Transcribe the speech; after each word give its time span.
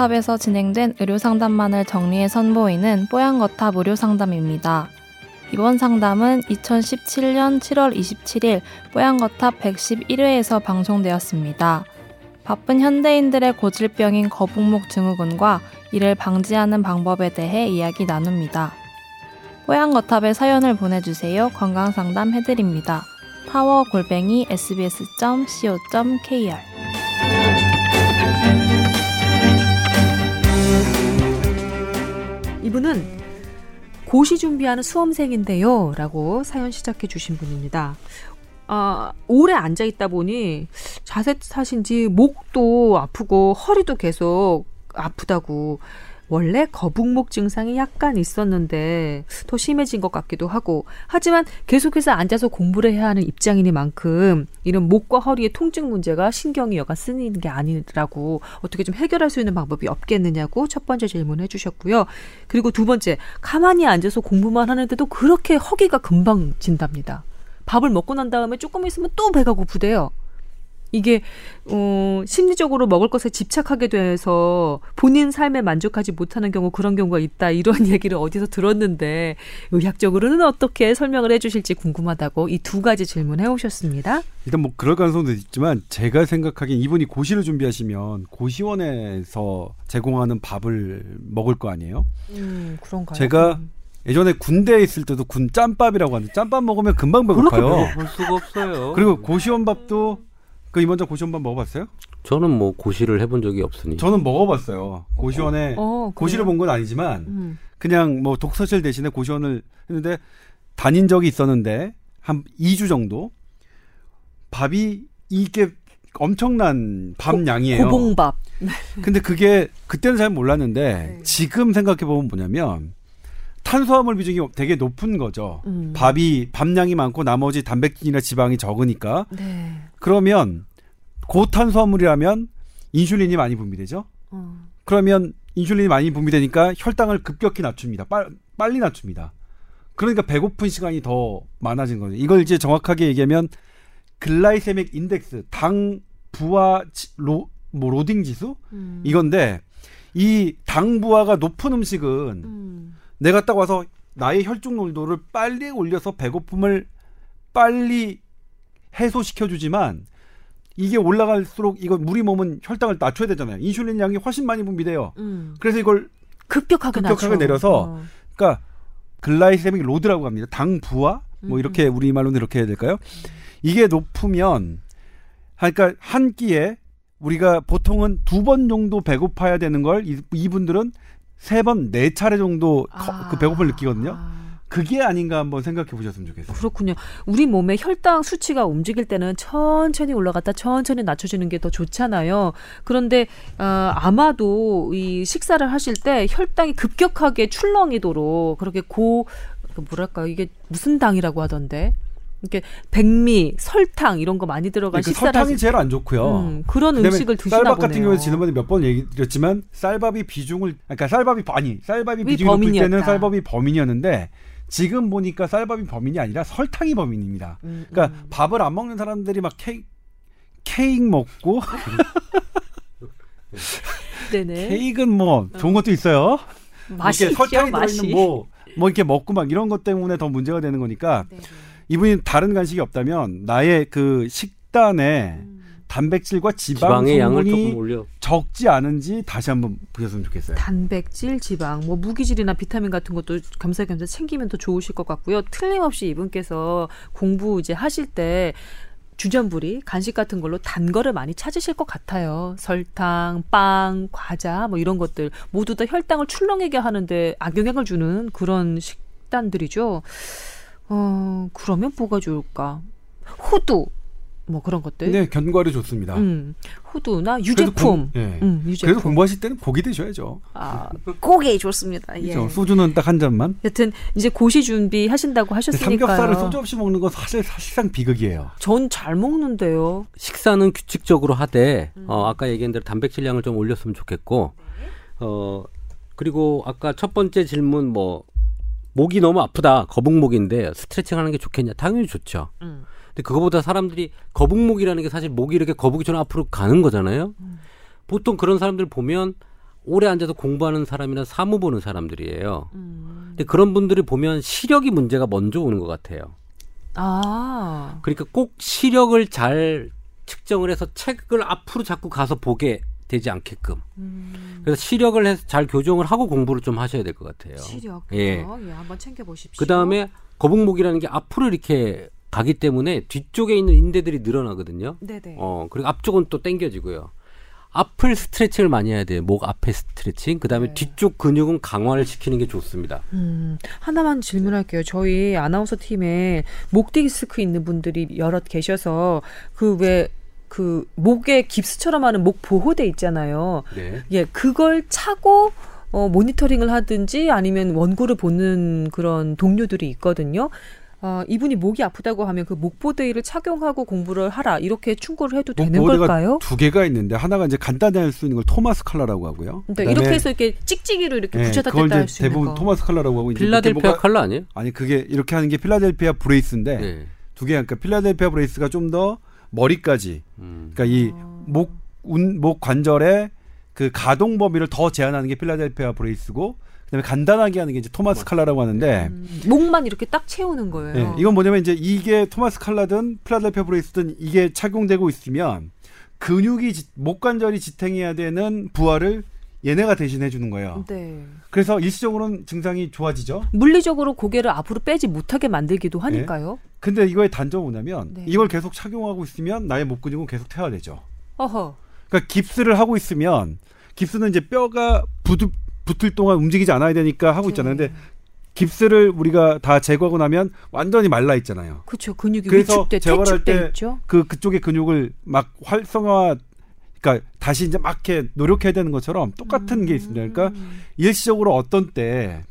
뽀양거탑에서 0.00 0.38
진행된 0.38 0.94
의료상담만을 0.98 1.84
정리해 1.84 2.26
선보이는 2.28 3.08
뽀양거탑 3.10 3.76
의료상담입니다. 3.76 4.88
이번 5.52 5.76
상담은 5.76 6.40
2017년 6.42 7.60
7월 7.60 7.94
27일 7.94 8.62
뽀양거탑 8.92 9.60
111회에서 9.60 10.62
방송되었습니다. 10.62 11.84
바쁜 12.44 12.80
현대인들의 12.80 13.58
고질병인 13.58 14.30
거북목 14.30 14.88
증후군과 14.88 15.60
이를 15.92 16.14
방지하는 16.14 16.82
방법에 16.82 17.28
대해 17.34 17.68
이야기 17.68 18.06
나눕니다. 18.06 18.72
뽀양거탑에 19.66 20.32
사연을 20.32 20.76
보내주세요. 20.76 21.50
건강상담 21.50 22.32
해드립니다. 22.32 23.04
파워 23.50 23.84
골뱅이 23.84 24.46
sbs.co.kr 24.48 25.50
이분은 32.70 33.04
고시 34.04 34.38
준비하는 34.38 34.84
수험생인데요. 34.84 35.92
라고 35.96 36.44
사연 36.44 36.70
시작해 36.70 37.08
주신 37.08 37.36
분입니다. 37.36 37.96
아, 38.68 39.12
오래 39.26 39.54
앉아 39.54 39.82
있다 39.82 40.06
보니 40.06 40.68
자세 41.02 41.34
탓인지 41.34 42.06
목도 42.06 42.96
아프고 42.96 43.54
허리도 43.54 43.96
계속 43.96 44.66
아프다고 44.94 45.80
원래 46.30 46.64
거북목 46.70 47.30
증상이 47.30 47.76
약간 47.76 48.16
있었는데 48.16 49.24
더 49.48 49.56
심해진 49.56 50.00
것 50.00 50.10
같기도 50.12 50.46
하고 50.46 50.84
하지만 51.08 51.44
계속해서 51.66 52.12
앉아서 52.12 52.48
공부를 52.48 52.92
해야 52.92 53.08
하는 53.08 53.22
입장이니만큼 53.22 54.46
이런 54.64 54.88
목과 54.88 55.18
허리의 55.18 55.52
통증 55.52 55.90
문제가 55.90 56.30
신경이 56.30 56.76
여간 56.76 56.96
쓰이는 56.96 57.32
게 57.40 57.48
아니라고 57.48 58.40
어떻게 58.60 58.84
좀 58.84 58.94
해결할 58.94 59.28
수 59.28 59.40
있는 59.40 59.54
방법이 59.54 59.88
없겠느냐고 59.88 60.68
첫 60.68 60.86
번째 60.86 61.08
질문을 61.08 61.42
해주셨고요. 61.44 62.06
그리고 62.46 62.70
두 62.70 62.86
번째 62.86 63.18
가만히 63.40 63.86
앉아서 63.86 64.20
공부만 64.20 64.70
하는데도 64.70 65.06
그렇게 65.06 65.56
허기가 65.56 65.98
금방 65.98 66.54
진답니다. 66.60 67.24
밥을 67.66 67.90
먹고 67.90 68.14
난 68.14 68.30
다음에 68.30 68.56
조금 68.56 68.86
있으면 68.86 69.10
또 69.16 69.32
배가 69.32 69.52
고프대요. 69.52 70.10
이게 70.92 71.20
어 71.66 72.22
심리적으로 72.26 72.86
먹을 72.86 73.08
것에 73.08 73.28
집착하게 73.30 73.88
돼서 73.88 74.80
본인 74.96 75.30
삶에 75.30 75.60
만족하지 75.62 76.12
못하는 76.12 76.50
경우 76.50 76.70
그런 76.70 76.96
경우가 76.96 77.18
있다 77.18 77.50
이런 77.50 77.74
얘기를 77.88 78.16
어디서 78.16 78.46
들었는데 78.46 79.36
의학적으로는 79.70 80.42
어떻게 80.42 80.94
설명을 80.94 81.30
해주실지 81.32 81.74
궁금하다고 81.74 82.48
이 82.48 82.58
두 82.62 82.82
가지 82.82 83.04
질문해 83.04 83.46
오셨습니다. 83.46 84.22
일단 84.46 84.60
뭐 84.60 84.72
그럴 84.76 84.94
가능성도 84.94 85.32
있지만 85.32 85.82
제가 85.88 86.24
생각하기엔 86.24 86.78
이분이 86.80 87.06
고시를 87.06 87.42
준비하시면 87.42 88.26
고시원에서 88.30 89.74
제공하는 89.88 90.40
밥을 90.40 91.16
먹을 91.30 91.54
거 91.56 91.68
아니에요? 91.70 92.04
음 92.30 92.78
그런가요? 92.80 93.16
제가 93.16 93.54
음. 93.60 93.70
예전에 94.06 94.32
군대에 94.32 94.82
있을 94.82 95.04
때도 95.04 95.24
군 95.24 95.50
짬밥이라고 95.52 96.14
하는데 96.14 96.32
짬밥 96.32 96.64
먹으면 96.64 96.94
금방 96.94 97.26
배고파요. 97.26 97.88
볼 97.94 98.06
수가 98.06 98.34
없어요. 98.34 98.92
그리고 98.94 99.20
고시원 99.20 99.64
밥도 99.64 100.18
그 100.70 100.80
임원장 100.80 101.08
고시원 101.08 101.32
밥 101.32 101.42
먹어봤어요? 101.42 101.86
저는 102.22 102.50
뭐 102.50 102.72
고시를 102.72 103.20
해본 103.20 103.42
적이 103.42 103.62
없으니. 103.62 103.96
저는 103.96 104.22
먹어봤어요. 104.22 105.06
고시원에 105.16 105.74
어, 105.76 106.12
고시를 106.14 106.44
그래요? 106.44 106.50
본건 106.50 106.70
아니지만 106.70 107.24
음. 107.26 107.58
그냥 107.78 108.22
뭐 108.22 108.36
독서실 108.36 108.82
대신에 108.82 109.08
고시원을 109.08 109.62
했는데 109.88 110.18
다닌 110.76 111.08
적이 111.08 111.28
있었는데 111.28 111.94
한 112.20 112.44
2주 112.60 112.88
정도 112.88 113.32
밥이 114.50 115.02
이게 115.30 115.70
엄청난 116.18 117.14
밥 117.18 117.34
양이에요. 117.46 117.84
고봉밥. 117.88 118.36
근데 119.02 119.20
그게 119.20 119.68
그때는 119.86 120.16
잘 120.18 120.28
몰랐는데 120.30 121.16
네. 121.16 121.22
지금 121.22 121.72
생각해 121.72 121.98
보면 121.98 122.28
뭐냐면 122.28 122.94
탄수화물 123.70 124.16
비중이 124.16 124.40
되게 124.56 124.74
높은 124.74 125.16
거죠. 125.16 125.62
음. 125.66 125.92
밥이 125.94 126.48
밥량이 126.50 126.96
많고 126.96 127.22
나머지 127.22 127.62
단백질이나 127.62 128.18
지방이 128.20 128.56
적으니까 128.58 129.26
네. 129.30 129.76
그러면 130.00 130.66
고탄수화물이라면 131.28 132.48
인슐린이 132.92 133.36
많이 133.36 133.54
분비되죠. 133.54 134.04
어. 134.32 134.56
그러면 134.84 135.32
인슐린이 135.54 135.86
많이 135.86 136.10
분비되니까 136.10 136.74
혈당을 136.76 137.22
급격히 137.22 137.62
낮춥니다. 137.62 138.04
빨, 138.04 138.30
빨리 138.56 138.80
낮춥니다. 138.80 139.32
그러니까 139.94 140.22
배고픈 140.22 140.68
시간이 140.68 141.00
더 141.00 141.40
많아진 141.60 142.00
거죠. 142.00 142.16
이걸 142.16 142.40
이제 142.40 142.58
정확하게 142.58 143.06
얘기하면 143.06 143.48
글라이세믹 144.18 144.94
인덱스, 144.94 145.44
당 145.50 146.00
부하 146.32 146.82
지- 146.92 147.10
로, 147.18 147.48
뭐 147.70 147.90
로딩 147.90 148.24
지수 148.24 148.56
음. 148.72 149.00
이건데 149.04 149.60
이 150.14 150.56
당 150.66 151.00
부하가 151.00 151.36
높은 151.36 151.72
음식은 151.72 152.08
음. 152.44 152.96
내가 153.20 153.44
딱 153.44 153.56
와서 153.56 153.84
나의 154.14 154.44
혈중 154.44 154.74
농도를 154.76 155.18
빨리 155.32 155.70
올려서 155.70 156.12
배고픔을 156.12 156.86
빨리 157.52 158.20
해소시켜 158.98 159.46
주지만 159.48 160.04
이게 160.76 160.96
올라갈수록 160.96 161.82
이거 161.84 161.98
우리 162.00 162.22
몸은 162.22 162.60
혈당을 162.62 162.96
낮춰야 162.98 163.28
되잖아요. 163.28 163.58
인슐린 163.60 164.00
양이 164.00 164.16
훨씬 164.16 164.46
많이 164.46 164.62
분비돼요. 164.62 165.12
음. 165.18 165.54
그래서 165.60 165.78
이걸 165.78 166.08
급격하게 166.48 167.00
급격하게 167.02 167.26
낮춰. 167.28 167.36
내려서 167.38 167.82
어. 167.82 168.02
그러니까 168.34 168.62
glycemic 169.20 169.82
load라고 169.82 170.26
합니다. 170.26 170.46
당 170.50 170.80
부하 170.80 171.20
뭐 171.40 171.56
음. 171.56 171.60
이렇게 171.60 171.86
우리 171.86 172.12
말로는 172.12 172.36
이렇게 172.36 172.60
해야 172.60 172.66
될까요? 172.66 172.96
이게 173.62 173.86
높으면 173.86 174.80
그러니까 175.58 175.92
한 175.98 176.32
끼에 176.32 176.76
우리가 177.18 177.60
보통은 177.60 178.20
두 178.24 178.42
번 178.42 178.68
정도 178.68 179.02
배고파야 179.02 179.58
되는 179.58 179.82
걸 179.82 180.06
이- 180.06 180.22
이분들은 180.32 180.92
세 181.40 181.62
번 181.62 181.90
네 181.90 182.12
차례 182.14 182.36
정도 182.36 182.86
거- 182.92 183.12
아. 183.12 183.28
그 183.30 183.38
배고픔을 183.38 183.68
느끼거든요. 183.68 184.14
아. 184.16 184.40
그게 184.68 185.02
아닌가 185.02 185.38
한번 185.38 185.62
생각해 185.64 185.90
보셨으면 185.90 186.28
좋겠어요. 186.28 186.56
그렇군요. 186.56 186.94
우리 187.26 187.44
몸의 187.46 187.76
혈당 187.80 188.22
수치가 188.22 188.66
움직일 188.66 189.04
때는 189.04 189.34
천천히 189.36 190.12
올라갔다 190.12 190.52
천천히 190.52 191.02
낮춰지는 191.02 191.48
게 191.48 191.58
더 191.58 191.70
좋잖아요. 191.70 192.52
그런데 192.84 193.26
어, 193.58 193.64
아마도 193.96 194.92
이 194.94 195.24
식사를 195.24 195.66
하실 195.72 195.94
때 195.94 196.26
혈당이 196.30 196.74
급격하게 196.74 197.48
출렁이도록 197.48 198.58
그렇게 198.58 198.80
고그 198.86 199.24
뭐랄까 199.90 200.26
이게 200.28 200.48
무슨 200.68 201.00
당이라고 201.00 201.42
하던데 201.42 201.94
이렇게 202.42 202.62
백미, 202.90 203.54
설탕 203.58 204.20
이런 204.20 204.38
거 204.38 204.46
많이 204.46 204.70
들어간 204.70 205.02
그 205.02 205.10
식사를 205.10 205.32
설탕이 205.32 205.52
하시- 205.54 205.60
제일 205.60 205.76
안 205.76 205.90
좋고요. 205.90 206.38
음, 206.40 206.62
그런 206.66 206.96
음식을 206.96 207.36
드시나 207.36 207.58
쌀밥 207.58 207.76
보네요. 207.76 207.88
같은 207.88 208.02
경우에 208.02 208.18
지난번에 208.18 208.52
몇 208.52 208.66
번 208.66 208.84
얘기 208.84 209.08
드렸지만 209.10 209.62
쌀밥이 209.72 210.24
비중을 210.24 210.76
그러니까 210.84 211.08
쌀밥이 211.08 211.42
아니 211.48 211.78
쌀밥이 211.82 212.22
이 212.22 212.24
비중이 212.24 212.48
범인이었다. 212.48 212.88
때는 212.88 213.04
쌀밥이 213.04 213.40
범인이었는데 213.42 214.30
지금 214.68 215.10
보니까 215.10 215.46
쌀밥이 215.46 215.84
범인이 215.84 216.18
아니라 216.18 216.44
설탕이 216.44 216.94
범인입니다. 216.94 217.58
음, 217.64 217.86
그러니까 217.90 218.16
음. 218.16 218.26
밥을 218.30 218.62
안 218.62 218.74
먹는 218.74 218.96
사람들이 218.96 219.40
막 219.40 219.52
케이크 219.56 219.84
케이크 220.64 221.02
먹고. 221.02 221.60
케이크는 224.30 225.16
뭐 225.16 225.48
좋은 225.58 225.72
것도 225.74 225.90
있어요. 225.90 226.38
맛이 226.88 227.24
이렇게 227.24 227.32
있죠, 227.32 227.44
설탕이 227.44 227.70
맛이. 227.70 228.08
뭐, 228.08 228.46
뭐 228.76 228.88
이렇게 228.88 229.02
먹고 229.02 229.32
막 229.32 229.50
이런 229.50 229.68
것 229.68 229.84
때문에 229.84 230.16
더 230.16 230.28
문제가 230.28 230.60
되는 230.60 230.78
거니까 230.78 231.24
네네. 231.30 231.42
이분이 231.90 232.18
다른 232.24 232.54
간식이 232.54 232.80
없다면 232.80 233.46
나의 233.46 233.86
그 233.86 234.28
식단에 234.28 235.40
음. 235.40 235.60
단백질과 235.88 236.52
지방 236.52 236.80
지방 236.80 237.08
의 237.08 237.18
양을 237.18 237.44
조금 237.44 237.76
올려. 237.76 238.06
적지 238.20 238.68
않은지 238.68 239.24
다시 239.26 239.50
한번 239.50 239.76
보셨으면 239.92 240.22
좋겠어요. 240.22 240.56
단백질, 240.56 241.40
지방, 241.40 241.80
뭐 241.80 241.96
무기질이나 241.96 242.54
비타민 242.54 242.92
같은 242.92 243.16
것도 243.16 243.40
겸사겸사 243.58 244.06
챙기면 244.06 244.48
더 244.48 244.56
좋으실 244.56 244.94
것 244.94 245.04
같고요. 245.04 245.42
틀림없이 245.50 246.06
이분께서 246.06 246.88
공부 247.10 247.58
이제 247.58 247.72
하실 247.72 248.06
때 248.06 248.52
주전부리, 249.16 249.82
간식 249.84 250.14
같은 250.14 250.40
걸로 250.40 250.58
단 250.58 250.92
거를 250.92 251.12
많이 251.12 251.34
찾으실 251.34 251.74
것 251.74 251.88
같아요. 251.88 252.54
설탕, 252.56 253.42
빵, 253.50 254.08
과자 254.12 254.68
뭐 254.68 254.78
이런 254.78 254.96
것들 254.96 255.32
모두 255.50 255.74
다 255.74 255.84
혈당을 255.86 256.28
출렁이게 256.28 256.78
하는데 256.78 257.34
악영향을 257.40 257.84
주는 257.84 258.30
그런 258.32 258.78
식단들이죠. 258.78 260.02
어, 260.90 261.48
그러면 261.52 261.92
뭐가 261.96 262.20
좋을까? 262.20 262.80
호두 263.50 263.86
뭐 264.46 264.60
그런 264.60 264.82
것들. 264.82 265.12
네, 265.12 265.28
견과류 265.28 265.70
좋습니다. 265.70 266.16
음, 266.16 266.56
호두나 266.92 267.34
그래도 267.38 267.46
유제품. 267.52 267.74
공- 267.74 268.10
예. 268.16 268.40
음, 268.42 268.64
유제품. 268.66 268.88
그래도 268.94 269.00
공부하실 269.00 269.38
때는 269.38 269.56
고기 269.58 269.80
드셔야죠. 269.80 270.40
아, 270.54 270.88
고기 271.20 271.56
좋습니다. 271.56 272.20
예. 272.20 272.34
그렇죠. 272.34 272.48
소주는 272.48 272.92
딱 272.92 273.06
한 273.06 273.20
잔만. 273.20 273.56
여튼 273.64 273.92
이제 274.16 274.28
고시 274.28 274.64
준비하신다고 274.64 275.54
하셨으니까요. 275.54 275.98
삼겹살을 276.08 276.34
소주 276.34 276.58
없이 276.58 276.74
먹는 276.74 276.98
건 276.98 277.10
사실 277.10 277.44
사실상 277.44 277.92
비극이에요. 277.92 278.50
전 278.58 278.88
잘 278.90 279.14
먹는데요. 279.14 280.08
식사는 280.16 280.72
규칙적으로 280.72 281.34
하되 281.34 281.92
어, 282.08 282.24
아까 282.26 282.48
얘기한 282.48 282.72
대로 282.72 282.82
단백질량을 282.84 283.42
좀 283.42 283.56
올렸으면 283.56 283.94
좋겠고 283.94 284.52
어 285.20 285.62
그리고 286.16 286.62
아까 286.66 286.92
첫 286.92 287.14
번째 287.14 287.44
질문 287.44 287.86
뭐 287.86 288.24
목이 288.92 289.20
너무 289.20 289.40
아프다 289.40 289.86
거북목인데 289.86 290.72
스트레칭하는 290.74 291.32
게 291.32 291.38
좋겠냐 291.38 291.72
당연히 291.74 292.06
좋죠. 292.06 292.48
음. 292.62 292.84
근데 293.08 293.22
그거보다 293.22 293.62
사람들이 293.62 294.10
거북목이라는 294.32 295.02
게 295.02 295.08
사실 295.08 295.28
목이 295.28 295.56
이렇게 295.56 295.72
거북이처럼 295.72 296.20
앞으로 296.20 296.44
가는 296.44 296.82
거잖아요. 296.82 297.34
보통 298.06 298.36
그런 298.36 298.58
사람들 298.58 298.86
보면 298.86 299.34
오래 299.84 300.06
앉아서 300.06 300.32
공부하는 300.32 300.84
사람이나 300.84 301.24
사무 301.24 301.58
보는 301.58 301.80
사람들이에요. 301.80 302.70
음. 302.74 303.24
근데 303.30 303.44
그런 303.44 303.74
분들이 303.74 304.02
보면 304.02 304.40
시력이 304.40 304.90
문제가 304.90 305.26
먼저 305.26 305.60
오는 305.60 305.78
것 305.78 305.86
같아요. 305.86 306.34
아. 306.94 307.98
그러니까 308.02 308.24
꼭 308.32 308.54
시력을 308.58 309.26
잘 309.28 309.90
측정을 310.26 310.70
해서 310.70 310.86
책을 310.94 311.42
앞으로 311.42 311.82
자꾸 311.82 312.08
가서 312.08 312.36
보게 312.36 312.80
되지 313.10 313.28
않게끔. 313.30 313.74
음. 313.98 314.60
그래서 314.64 314.80
시력을 314.80 315.26
해서 315.26 315.42
잘 315.46 315.66
교정을 315.66 316.06
하고 316.06 316.28
공부를 316.28 316.62
좀 316.62 316.78
하셔야 316.78 317.02
될 317.02 317.12
것 317.12 317.24
같아요. 317.36 317.56
시력. 317.58 318.04
예. 318.12 318.18
예. 318.18 318.38
예, 318.38 318.70
한번 318.72 318.98
챙겨 318.98 319.24
보십시오. 319.24 319.58
그 319.58 319.66
다음에 319.66 320.08
거북목이라는 320.38 321.00
게 321.00 321.08
앞으로 321.08 321.48
이렇게 321.48 322.08
가기 322.30 322.54
때문에 322.54 323.00
뒤쪽에 323.08 323.56
있는 323.56 323.74
인대들이 323.74 324.20
늘어나거든요. 324.20 324.96
네네. 325.00 325.36
어, 325.38 325.66
그리고 325.70 325.88
앞쪽은 325.88 326.26
또 326.30 326.40
당겨지고요. 326.40 327.10
앞을 327.72 328.16
스트레칭을 328.16 328.68
많이 328.68 328.90
해야 328.92 329.04
돼요. 329.04 329.22
목 329.22 329.48
앞에 329.48 329.70
스트레칭. 329.72 330.38
그 330.40 330.48
다음에 330.48 330.68
네. 330.68 330.74
뒤쪽 330.74 331.18
근육은 331.18 331.60
강화를 331.60 332.04
시키는 332.04 332.38
게 332.38 332.46
좋습니다. 332.48 333.02
음, 333.12 333.58
하나만 333.80 334.20
질문할게요. 334.20 334.82
저희 334.84 335.36
아나운서 335.36 335.76
팀에 335.78 336.42
목 336.70 336.90
디스크 336.92 337.40
있는 337.42 337.64
분들이 337.64 338.08
여럿 338.16 338.44
계셔서 338.48 339.22
그 339.54 339.76
왜 339.80 340.08
그 340.50 340.84
목에 340.96 341.42
깁스처럼 341.42 342.04
하는 342.04 342.24
목 342.24 342.42
보호대 342.42 342.84
있잖아요. 342.88 343.62
네. 343.76 344.02
예, 344.10 344.24
그걸 344.24 344.82
차고 344.88 345.52
어, 345.92 346.08
모니터링을 346.08 346.70
하든지 346.72 347.30
아니면 347.30 347.70
원고를 347.70 348.16
보는 348.16 348.88
그런 348.90 349.36
동료들이 349.36 349.88
있거든요. 349.90 350.50
어, 351.02 351.22
이분이 351.28 351.54
목이 351.54 351.82
아프다고 351.84 352.24
하면 352.24 352.44
그 352.46 352.52
목 352.54 352.69
보호대를 352.69 353.22
착용하고 353.22 353.84
공부를 353.84 354.28
하라 354.28 354.58
이렇게 354.58 354.96
충고를 354.96 355.38
해도 355.38 355.52
되는 355.54 355.82
걸까요? 355.82 356.38
두 356.42 356.56
개가 356.56 356.84
있는데 356.86 357.14
하나가 357.14 357.46
이제 357.46 357.56
간단히 357.56 357.98
할 357.98 358.12
수 358.12 358.24
있는 358.26 358.34
걸 358.34 358.44
토마스 358.44 358.82
칼라라고 358.84 359.28
하고요. 359.28 359.62
네, 359.68 359.74
그다음에 359.74 359.92
이렇게 359.92 360.08
해서 360.10 360.30
이렇게 360.30 360.54
찍찍이로 360.66 361.16
이렇게 361.16 361.38
예, 361.38 361.44
붙였다 361.44 361.70
그걸 361.70 361.88
뗐다 361.88 361.92
할 361.92 362.08
수 362.08 362.22
있는 362.22 362.28
대부분 362.30 362.48
거. 362.48 362.54
토마스 362.56 362.84
칼라라고 362.84 363.18
하고 363.20 363.30
이제 363.30 363.38
필라델피아 363.44 363.96
칼라 363.98 364.20
아니에요? 364.22 364.42
아니 364.54 364.72
그게 364.72 365.06
이렇게 365.08 365.36
하는 365.36 365.48
게 365.48 365.56
필라델피아 365.58 366.14
brace인데 366.14 366.76
네. 366.76 367.06
두 367.36 367.46
개, 367.46 367.52
그러니까 367.52 367.76
필라델피아 367.76 368.30
brace가 368.30 368.68
좀더 368.68 369.18
머리까지, 369.50 370.22
음. 370.38 370.70
그러니까 370.74 370.84
이목목 372.04 372.60
관절의 372.60 373.30
그 373.72 373.90
가동 373.92 374.38
범위를 374.38 374.66
더 374.68 374.90
제한하는 374.90 375.28
게 375.28 375.34
필라델피아 375.34 375.92
brace고, 375.92 376.56
그다음에 376.86 377.02
간단하게 377.02 377.60
하는 377.60 377.72
게 377.72 377.78
이제 377.78 377.88
토마스 377.92 378.24
칼라라고 378.24 378.60
하는데, 378.60 379.08
음, 379.10 379.40
목만 379.46 379.86
이렇게 379.86 380.06
딱 380.06 380.26
채우는 380.26 380.70
거예요. 380.70 380.96
예, 380.96 381.20
이건 381.20 381.34
뭐냐면 381.34 381.60
이제 381.60 381.72
이게 381.72 382.26
토마스 382.26 382.58
칼라든 382.58 383.18
필라델피아 383.24 383.64
brace든 383.64 384.16
이게 384.18 384.52
착용되고 384.52 385.08
있으면 385.08 385.70
근육이 386.18 386.72
지- 386.72 386.86
목 386.94 387.20
관절이 387.20 387.60
지탱해야 387.60 388.14
되는 388.14 388.68
부하를 388.72 389.22
얘네가 389.64 389.94
대신해 389.94 390.30
주는 390.30 390.48
거예요. 390.50 390.84
네. 390.88 391.24
그래서 391.50 391.78
일시적으로는 391.78 392.46
증상이 392.46 392.90
좋아지죠. 392.90 393.44
물리적으로 393.52 394.14
고개를 394.14 394.50
앞으로 394.50 394.80
빼지 394.80 395.06
못하게 395.06 395.48
만들기도 395.48 395.98
하니까요. 395.98 396.58
근데 396.78 397.06
이거의 397.06 397.30
단점은 397.30 397.64
뭐냐면 397.64 398.14
네. 398.14 398.24
이걸 398.26 398.48
계속 398.48 398.72
착용하고 398.72 399.24
있으면 399.24 399.66
나의 399.66 399.84
목 399.84 400.00
근육은 400.00 400.26
계속 400.26 400.48
퇴화되죠. 400.48 401.02
어허. 401.36 401.76
그러니까 402.08 402.26
깁스를 402.28 402.78
하고 402.78 402.96
있으면 402.96 403.58
깁스는 403.96 404.30
이제 404.30 404.40
뼈가 404.40 405.04
붙을, 405.24 405.50
붙을 405.84 406.14
동안 406.14 406.38
움직이지 406.38 406.72
않아야 406.72 406.94
되니까 406.94 407.36
하고 407.36 407.50
있잖아요. 407.50 407.76
네. 407.76 407.88
근데 407.88 408.00
깁스를 408.54 409.10
우리가 409.14 409.58
다 409.58 409.80
제거하고 409.80 410.18
나면 410.18 410.50
완전히 410.70 411.08
말라 411.08 411.34
있잖아요. 411.36 411.82
그렇죠. 411.86 412.14
근육이 412.14 412.48
그래서 412.48 412.80
위축돼 412.80 412.98
재활할 412.98 413.44
때 413.44 413.66
있죠. 413.68 414.00
그 414.06 414.24
그쪽의 414.24 414.60
근육을 414.60 415.12
막 415.24 415.52
활성화 415.62 416.36
그러니까 417.00 417.26
다시 417.38 417.64
이제 417.66 417.78
막 417.78 418.00
이렇게 418.06 418.28
노력해야 418.34 418.72
되는 418.72 418.90
것처럼 418.92 419.32
똑같은 419.32 419.86
게 419.86 419.94
있습니다. 419.94 420.20
그러니까 420.20 420.48
음. 420.58 420.80
일시적으로 420.96 421.54
어떤 421.54 421.90
때 421.90 422.42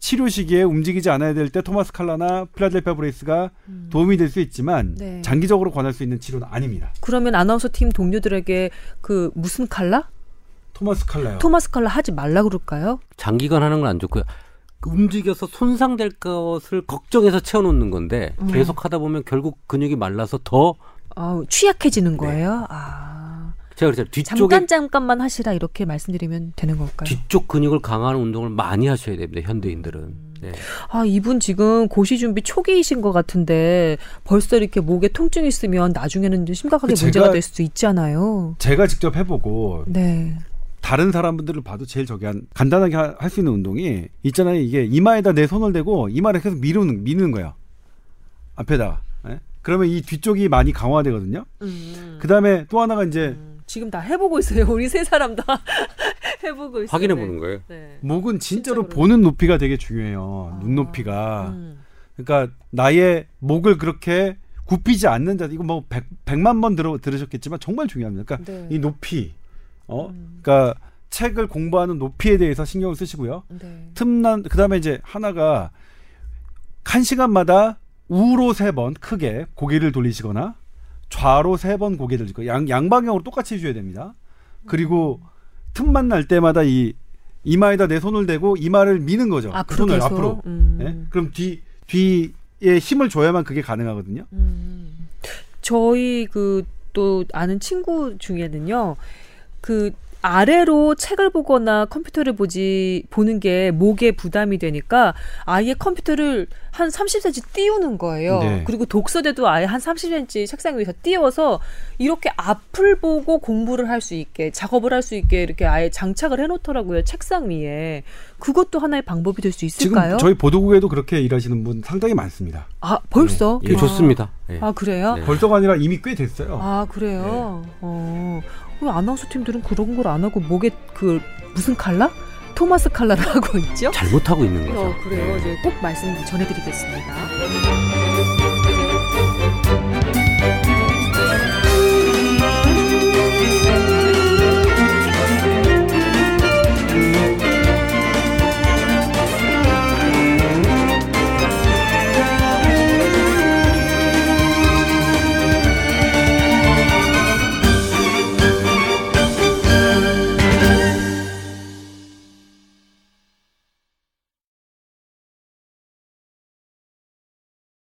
치료 0.00 0.28
시기에 0.28 0.62
움직이지 0.62 1.10
않아야 1.10 1.34
될 1.34 1.50
때 1.50 1.60
토마스 1.60 1.92
칼라나 1.92 2.44
필라델피아 2.54 2.94
brace가 2.94 3.50
도움이 3.90 4.16
될 4.16 4.28
수 4.30 4.40
있지만 4.40 4.86
음. 4.88 4.94
네. 4.98 5.22
장기적으로 5.22 5.70
권할 5.72 5.92
수 5.92 6.02
있는 6.04 6.20
치료는 6.20 6.46
아닙니다. 6.50 6.92
그러면 7.00 7.34
아나운서 7.34 7.68
팀 7.72 7.90
동료들에게 7.90 8.70
그 9.00 9.30
무슨 9.34 9.66
칼라? 9.66 10.08
토마스 10.72 11.04
칼라요. 11.06 11.38
토마스 11.38 11.70
칼라 11.70 11.88
하지 11.88 12.12
말라 12.12 12.42
그럴까요? 12.44 13.00
장기간 13.16 13.62
하는 13.62 13.80
건 13.80 13.88
안 13.90 13.98
좋고요. 13.98 14.22
그 14.80 14.90
움직여서 14.90 15.48
손상될 15.48 16.10
것을 16.20 16.86
걱정해서 16.86 17.40
채워놓는 17.40 17.90
건데 17.90 18.36
음. 18.40 18.46
계속 18.46 18.84
하다 18.84 18.98
보면 18.98 19.24
결국 19.26 19.58
근육이 19.66 19.96
말라서 19.96 20.38
더 20.44 20.74
아, 21.16 21.42
취약해지는 21.48 22.16
거예요. 22.16 22.66
아. 22.70 23.07
제가 23.78 23.92
그랬잖아요. 23.92 24.10
뒤쪽에 24.10 24.38
잠깐 24.38 24.66
잠깐만 24.66 25.20
하시라 25.20 25.52
이렇게 25.52 25.84
말씀드리면 25.84 26.54
되는 26.56 26.76
걸까요? 26.76 27.06
뒤쪽 27.06 27.46
근육을 27.46 27.80
강화하는 27.80 28.20
운동을 28.20 28.50
많이 28.50 28.88
하셔야 28.88 29.16
됩니다. 29.16 29.46
현대인들은. 29.48 30.28
네. 30.40 30.52
아, 30.90 31.04
이분 31.04 31.38
지금 31.40 31.86
고시 31.88 32.18
준비 32.18 32.42
초기이신 32.42 33.00
것 33.00 33.12
같은데 33.12 33.96
벌써 34.24 34.56
이렇게 34.56 34.80
목에 34.80 35.08
통증 35.08 35.44
이 35.44 35.48
있으면 35.48 35.92
나중에는 35.94 36.46
좀 36.46 36.54
심각하게 36.54 36.94
그 36.94 37.04
문제가 37.04 37.28
제가- 37.28 37.32
될 37.32 37.42
수도 37.42 37.62
있잖아요. 37.62 38.56
제가 38.58 38.86
직접 38.88 39.14
해보고 39.16 39.84
네. 39.86 40.36
다른 40.80 41.12
사람들을 41.12 41.62
봐도 41.62 41.84
제일 41.86 42.06
저기 42.06 42.24
한 42.26 42.42
간단하게 42.54 42.96
할 42.96 43.30
수 43.30 43.40
있는 43.40 43.52
운동이 43.52 44.06
있잖아요. 44.24 44.56
이게 44.60 44.84
이마에다 44.84 45.32
내 45.32 45.46
손을 45.46 45.72
대고 45.72 46.08
이마를 46.08 46.40
계속 46.40 46.58
미루는 46.60 47.04
미는 47.04 47.30
거예요. 47.30 47.54
앞에다가. 48.56 49.02
예? 49.28 49.40
그러면 49.62 49.88
이 49.88 50.00
뒤쪽이 50.02 50.48
많이 50.48 50.72
강화되거든요. 50.72 51.44
음. 51.62 52.18
그 52.20 52.26
다음에 52.28 52.64
또 52.70 52.80
하나가 52.80 53.04
이제 53.04 53.36
지금 53.68 53.90
다 53.90 54.00
해보고 54.00 54.40
있어요. 54.40 54.64
우리 54.72 54.88
세 54.88 55.04
사람 55.04 55.36
다 55.36 55.44
해보고 56.42 56.82
있어요. 56.82 56.88
확인해 56.90 57.14
네. 57.14 57.20
보는 57.20 57.38
거예요. 57.38 57.60
네. 57.68 57.98
목은 58.00 58.40
진짜로 58.40 58.82
진짜 58.82 58.96
보는 58.96 59.20
높이가 59.22 59.58
되게 59.58 59.76
중요해요. 59.76 60.58
눈높이가. 60.62 61.50
음. 61.50 61.78
그러니까 62.16 62.52
나의 62.70 63.26
목을 63.38 63.78
그렇게 63.78 64.36
굽히지 64.64 65.06
않는 65.06 65.38
자 65.38 65.48
이거 65.50 65.62
뭐 65.62 65.84
백, 65.88 66.04
백만 66.24 66.60
번 66.60 66.74
들어, 66.74 66.98
들으셨겠지만 66.98 67.60
정말 67.60 67.86
중요합니다. 67.86 68.24
그러니까 68.24 68.50
네. 68.52 68.66
이 68.74 68.78
높이 68.80 69.34
어 69.86 70.08
음. 70.08 70.40
그러니까 70.42 70.74
책을 71.10 71.46
공부하는 71.46 71.98
높이에 71.98 72.36
대해서 72.38 72.64
신경을 72.64 72.96
쓰시고요. 72.96 73.44
네. 73.48 73.90
틈난 73.94 74.42
그다음에 74.42 74.76
이제 74.78 74.98
하나가 75.02 75.70
한 76.84 77.02
시간마다 77.02 77.78
우로 78.08 78.54
세 78.54 78.72
번 78.72 78.94
크게 78.94 79.46
고개를 79.54 79.92
돌리시거나 79.92 80.54
좌로 81.08 81.56
세 81.56 81.76
번 81.76 81.96
고개를 81.96 82.26
들고 82.26 82.46
양 82.46 82.68
양방향으로 82.68 83.22
똑같이 83.24 83.54
해줘야 83.54 83.72
됩니다. 83.72 84.14
그리고 84.66 85.20
틈만 85.74 86.08
날 86.08 86.26
때마다 86.28 86.62
이 86.62 86.92
이마에다 87.44 87.86
내 87.86 88.00
손을 88.00 88.26
대고 88.26 88.56
이마를 88.56 88.98
미는 89.00 89.28
거죠. 89.30 89.50
그 89.50 89.56
앞으로 89.56 89.76
손을 89.76 89.94
계속. 89.94 90.06
앞으로. 90.06 90.42
음. 90.46 90.78
예? 90.82 91.06
그럼 91.10 91.30
뒤 91.32 91.62
뒤에 91.86 92.78
힘을 92.80 93.08
줘야만 93.08 93.44
그게 93.44 93.62
가능하거든요. 93.62 94.26
음. 94.32 95.08
저희 95.62 96.26
그 96.26 96.64
또 96.94 97.24
아는 97.32 97.60
친구 97.60 98.16
중에는요. 98.18 98.96
그 99.60 99.92
아래로 100.20 100.96
책을 100.96 101.30
보거나 101.30 101.84
컴퓨터를 101.86 102.34
보지 102.34 103.04
보는 103.10 103.38
게 103.40 103.70
목에 103.70 104.12
부담이 104.12 104.58
되니까 104.58 105.14
아예 105.44 105.74
컴퓨터를 105.74 106.48
한 106.72 106.88
30cm 106.88 107.42
띄우는 107.52 107.98
거예요. 107.98 108.38
네. 108.40 108.62
그리고 108.64 108.84
독서대도 108.86 109.48
아예 109.48 109.64
한 109.64 109.80
30cm 109.80 110.46
책상 110.46 110.76
위에서 110.78 110.92
띄워서 111.02 111.60
이렇게 111.98 112.30
앞을 112.36 112.96
보고 113.00 113.38
공부를 113.38 113.88
할 113.88 113.98
수 114.00 114.14
있게 114.14 114.50
작업을 114.52 114.92
할 114.92 115.02
수 115.02 115.16
있게 115.16 115.42
이렇게 115.42 115.66
아예 115.66 115.90
장착을 115.90 116.38
해놓더라고요 116.40 117.02
책상 117.04 117.48
위에 117.50 118.04
그것도 118.38 118.78
하나의 118.78 119.02
방법이 119.02 119.42
될 119.42 119.52
수 119.52 119.64
있을까요? 119.64 120.16
지금 120.16 120.18
저희 120.18 120.34
보도국에도 120.34 120.88
그렇게 120.88 121.20
일하시는 121.20 121.64
분 121.64 121.82
상당히 121.84 122.14
많습니다. 122.14 122.66
아 122.80 122.98
벌써 123.10 123.60
예, 123.64 123.74
좋습니다. 123.76 124.30
예. 124.50 124.58
아 124.60 124.70
그래요? 124.72 125.14
네. 125.16 125.24
벌써가 125.24 125.56
아니라 125.56 125.74
이미 125.76 126.00
꽤 126.02 126.14
됐어요. 126.14 126.58
아 126.62 126.86
그래요. 126.88 127.64
어. 127.80 128.40
왜 128.80 128.90
아나운서 128.90 129.26
팀들은 129.28 129.62
그런 129.62 129.96
걸 129.96 130.06
안 130.08 130.24
하고 130.24 130.40
목에 130.40 130.70
그 130.94 131.20
무슨 131.54 131.76
칼라? 131.76 132.10
토마스 132.54 132.88
칼라를 132.88 133.24
하고 133.34 133.58
있죠? 133.58 133.90
잘못하고 133.92 134.44
있는 134.44 134.66
거죠. 134.66 134.80
어, 134.80 134.94
그래요. 135.04 135.34
네. 135.34 135.38
이제 135.38 135.56
꼭 135.62 135.72
말씀 135.82 136.12
전해드리겠습니다. 136.24 137.14